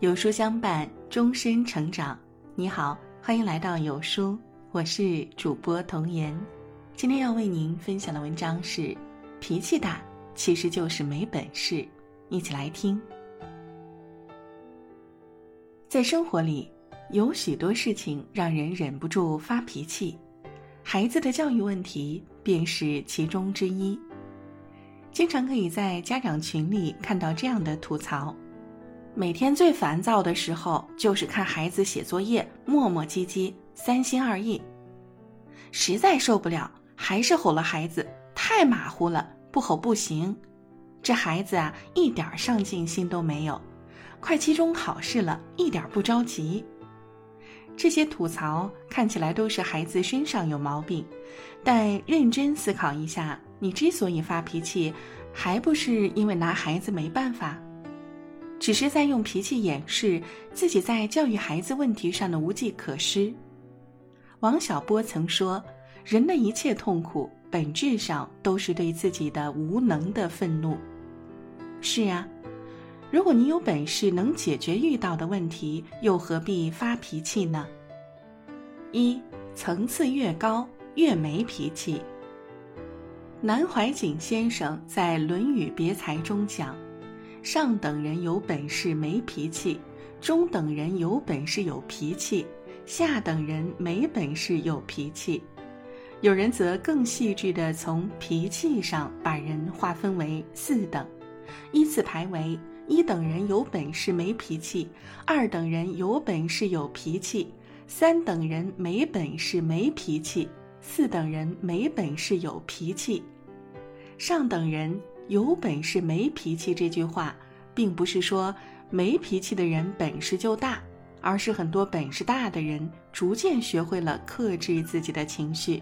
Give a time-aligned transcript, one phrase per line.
[0.00, 2.18] 有书相伴，终身成长。
[2.54, 4.38] 你好，欢迎来到有书，
[4.72, 6.34] 我是主播童言。
[6.96, 8.96] 今天要为您分享的文章是：
[9.40, 10.00] 脾气大
[10.34, 11.86] 其实就是没本事。
[12.30, 12.98] 一起来听。
[15.86, 16.72] 在生活里，
[17.10, 20.16] 有许多事情让人忍不住发脾气，
[20.82, 24.00] 孩子的教育问题便是其中之一。
[25.12, 28.34] 经常可以在家长群里看到这样的吐槽。
[29.20, 34.58] 每天最烦躁的时候，就是看孩子写作业磨磨唧唧、三心二意，
[35.72, 40.34] 实在受不了，还是吼了孩子，太马虎了，不吼不行。
[41.02, 43.60] 这孩子啊，一点上进心都没有，
[44.20, 46.64] 快期中考试了，一点不着急。
[47.76, 51.04] 这些吐槽看起来都是孩子身上有毛病，
[51.62, 54.94] 但认真思考一下，你之所以发脾气，
[55.30, 57.58] 还不是因为拿孩子没办法？
[58.60, 60.22] 只是在用脾气掩饰
[60.52, 63.32] 自己在教育孩子问题上的无计可施。
[64.40, 65.62] 王小波曾说
[66.04, 70.76] ：“人的一切痛苦，本质上都是对自己的无能的愤怒。”
[71.80, 72.28] 是啊，
[73.10, 77.66] 如果你有本事能解决遇到的问题，又何必发脾气呢？
[78.92, 79.18] 一
[79.54, 82.02] 层次越高，越没脾气。
[83.40, 86.76] 南怀瑾先生在《论语别裁》中讲。
[87.42, 89.80] 上等人有本事没脾气，
[90.20, 92.46] 中等人有本事有脾气，
[92.84, 95.42] 下等人没本事有脾气。
[96.20, 101.06] 有人则更细致地从脾气上把人划分为四等，
[101.72, 104.86] 依次排为：一等人有本事没脾气，
[105.24, 107.54] 二等人有本事有脾气，
[107.86, 110.46] 三等人没本事没脾气，
[110.82, 113.22] 四等人没本事有脾气。
[114.18, 115.00] 上等人。
[115.30, 117.32] 有本事没脾气这句话，
[117.72, 118.52] 并不是说
[118.90, 120.80] 没脾气的人本事就大，
[121.20, 125.80] 而是很多本事大的人逐渐学会了克制自己的情绪。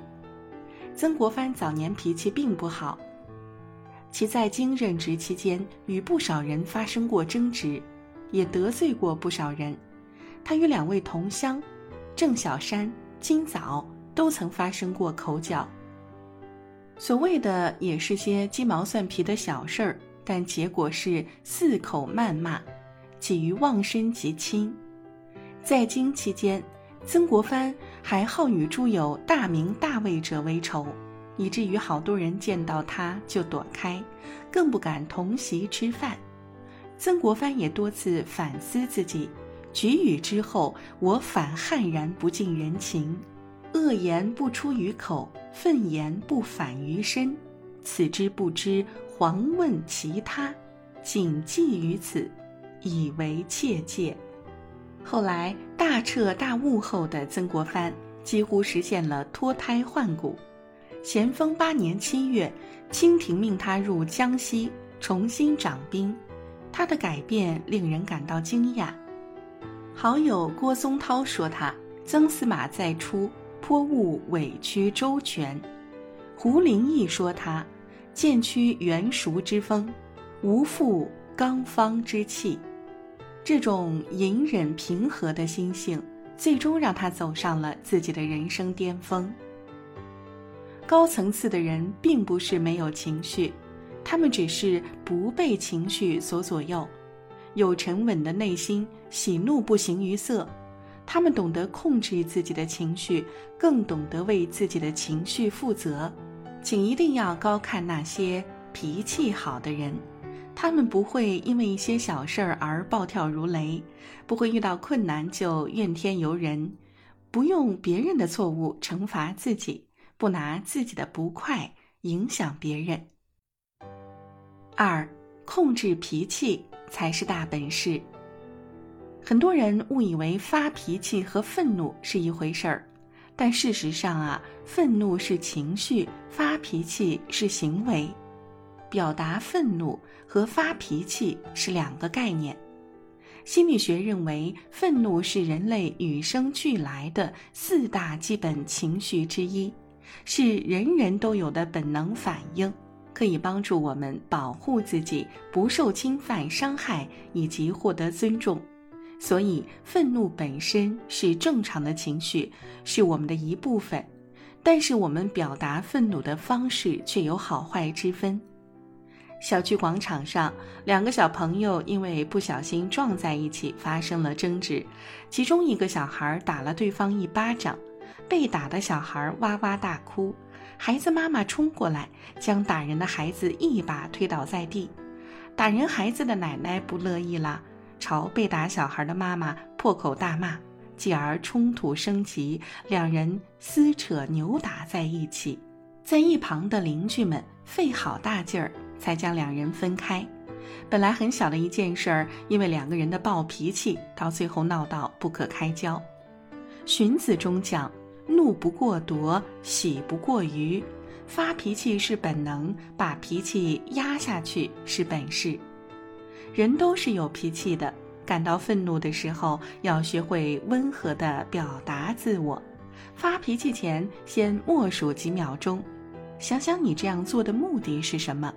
[0.94, 2.98] 曾国藩早年脾气并不好，
[4.10, 7.82] 其在京任职期间与不少人发生过争执，
[8.30, 9.74] 也得罪过不少人。
[10.44, 11.62] 他与两位同乡
[12.14, 15.66] 郑小山、金枣都曾发生过口角。
[16.98, 22.60] 所谓的也是些鸡毛蒜皮的小事儿，但结果是四口谩骂，
[23.20, 24.74] 起于忘身及亲。
[25.62, 26.62] 在京期间，
[27.06, 27.72] 曾国藩
[28.02, 30.86] 还好与诸有大名大位者为仇，
[31.36, 34.02] 以至于好多人见到他就躲开，
[34.50, 36.18] 更不敢同席吃饭。
[36.98, 39.30] 曾国藩也多次反思自己，
[39.72, 43.16] 举语之后，我反悍然不近人情。
[43.74, 47.36] 恶言不出于口，愤言不反于身，
[47.82, 48.84] 此之不知，
[49.18, 50.54] 遑问其他。
[51.02, 52.30] 谨记于此，
[52.82, 54.16] 以为切戒。
[55.04, 57.92] 后来大彻大悟后的曾国藩，
[58.22, 60.36] 几乎实现了脱胎换骨。
[61.02, 62.52] 咸丰八年七月，
[62.90, 66.14] 清廷命他入江西重新掌兵，
[66.72, 68.88] 他的改变令人感到惊讶。
[69.94, 71.74] 好友郭松涛说他
[72.04, 73.30] ：“曾司马再出。”
[73.60, 75.60] 颇务委曲周全，
[76.36, 77.64] 胡林翼说他
[78.14, 79.88] 渐趋圆熟之风，
[80.42, 82.58] 无负刚方之气。
[83.44, 86.02] 这种隐忍平和的心性，
[86.36, 89.32] 最终让他走上了自己的人生巅峰。
[90.86, 93.52] 高层次的人并不是没有情绪，
[94.04, 96.86] 他们只是不被情绪所左右，
[97.54, 100.48] 有沉稳的内心，喜怒不形于色。
[101.10, 103.24] 他们懂得控制自己的情绪，
[103.58, 106.12] 更懂得为自己的情绪负责。
[106.62, 109.94] 请一定要高看那些脾气好的人，
[110.54, 113.82] 他们不会因为一些小事儿而暴跳如雷，
[114.26, 116.70] 不会遇到困难就怨天尤人，
[117.30, 119.86] 不用别人的错误惩罚自己，
[120.18, 123.08] 不拿自己的不快影响别人。
[124.76, 125.08] 二，
[125.46, 127.98] 控制脾气才是大本事。
[129.28, 132.82] 很多人误以为发脾气和愤怒是一回事儿，
[133.36, 138.08] 但事实上啊，愤怒是情绪，发脾气是行为。
[138.88, 142.56] 表达愤怒和发脾气是两个概念。
[143.44, 149.70] 心理学认为，愤怒是人类与生俱来的四大基本情绪之一，
[150.24, 152.72] 是人人都有的本能反应，
[153.12, 158.58] 可以帮助我们保护自己不受侵犯、伤害以及获得尊重。
[159.18, 162.50] 所以，愤怒本身是正常的情绪，
[162.84, 164.04] 是我们的一部分。
[164.62, 168.40] 但是，我们表达愤怒的方式却有好坏之分。
[169.40, 170.52] 小区广场上，
[170.84, 174.84] 两个小朋友因为不小心撞在一起发生了争执，
[175.30, 177.78] 其中一个小孩打了对方一巴掌，
[178.28, 180.34] 被打的小孩哇哇大哭，
[180.76, 182.08] 孩子妈妈冲过来
[182.40, 184.90] 将打人的孩子一把推倒在地，
[185.54, 187.62] 打人孩子的奶奶不乐意了，
[187.98, 190.58] 朝被打小孩的妈妈破口大骂，
[190.96, 195.58] 继而冲突升级，两人撕扯扭打在一起，
[196.04, 198.70] 在一旁的邻居们费好大劲儿。
[198.98, 200.26] 才将两人分开。
[200.90, 206.02] 本来很小的一件事儿，因为两个人的暴脾气，到最后闹到不可开交。
[206.84, 207.88] 荀子中讲
[208.26, 210.82] ：“怒不过夺，喜不过余。”
[211.28, 215.56] 发脾气是本能，把脾气压下去是本事。
[216.54, 217.92] 人都是有脾气的，
[218.26, 222.60] 感到愤怒的时候，要学会温和的表达自我。
[223.14, 225.82] 发脾气前，先默数几秒钟，
[226.38, 228.52] 想想你这样做的目的是什么。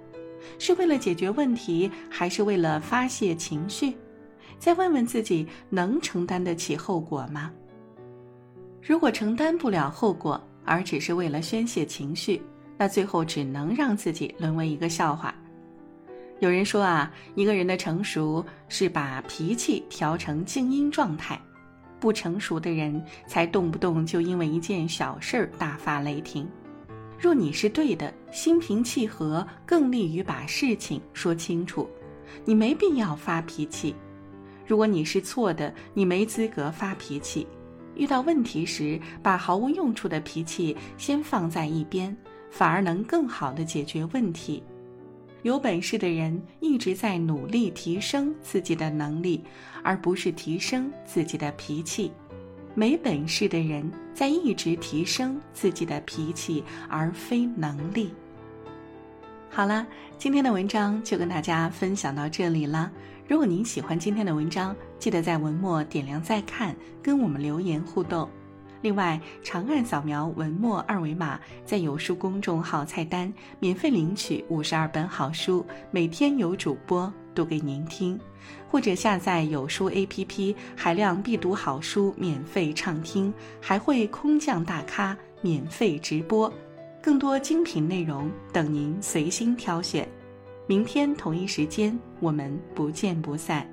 [0.57, 3.95] 是为了解决问题，还是为了发泄情绪？
[4.57, 7.51] 再问问自己，能承担得起后果吗？
[8.81, 12.41] 如果承担不了后果，而只是为了宣泄情绪，
[12.77, 15.33] 那最后只能让自己沦为一个笑话。
[16.41, 21.39] 有人说啊，一个人的成熟是把脾气调成静音状态，
[21.99, 26.49] 不成熟的人才动不动就因为一件小事儿大发雷霆。
[27.19, 31.87] 若你是对的，心平气和更利于把事情说清楚，
[32.43, 33.93] 你没必要发脾气；
[34.65, 37.45] 如果你是错的，你没资格发脾气。
[37.93, 42.17] 遇到问题时，把毫无用处的脾气先放在一边，
[42.49, 44.63] 反而能更好的解决问题。
[45.43, 49.43] 有本事的人一直在努力提升自己的能力，
[49.83, 52.11] 而不是提升自己的脾气。
[52.73, 58.13] 没本事的人在一直提升自己的脾气，而非能力。
[59.49, 59.85] 好了，
[60.17, 62.89] 今天的文章就跟大家分享到这里了。
[63.27, 68.29] 如果您喜欢今天的文章，记得在文末点亮再看，跟我们留言互动。
[68.81, 78.19] 另外，长按扫描文末二维码，在有书公众号菜单免费领取五十二本好书，每天有主播读给您听。
[78.67, 83.31] 或者下载有书 APP，海量必读好书免费畅听，
[83.61, 86.51] 还会空降大咖免费直播，
[87.01, 90.07] 更多精品内容等您随心挑选。
[90.65, 93.67] 明天同一时间，我们不见不散。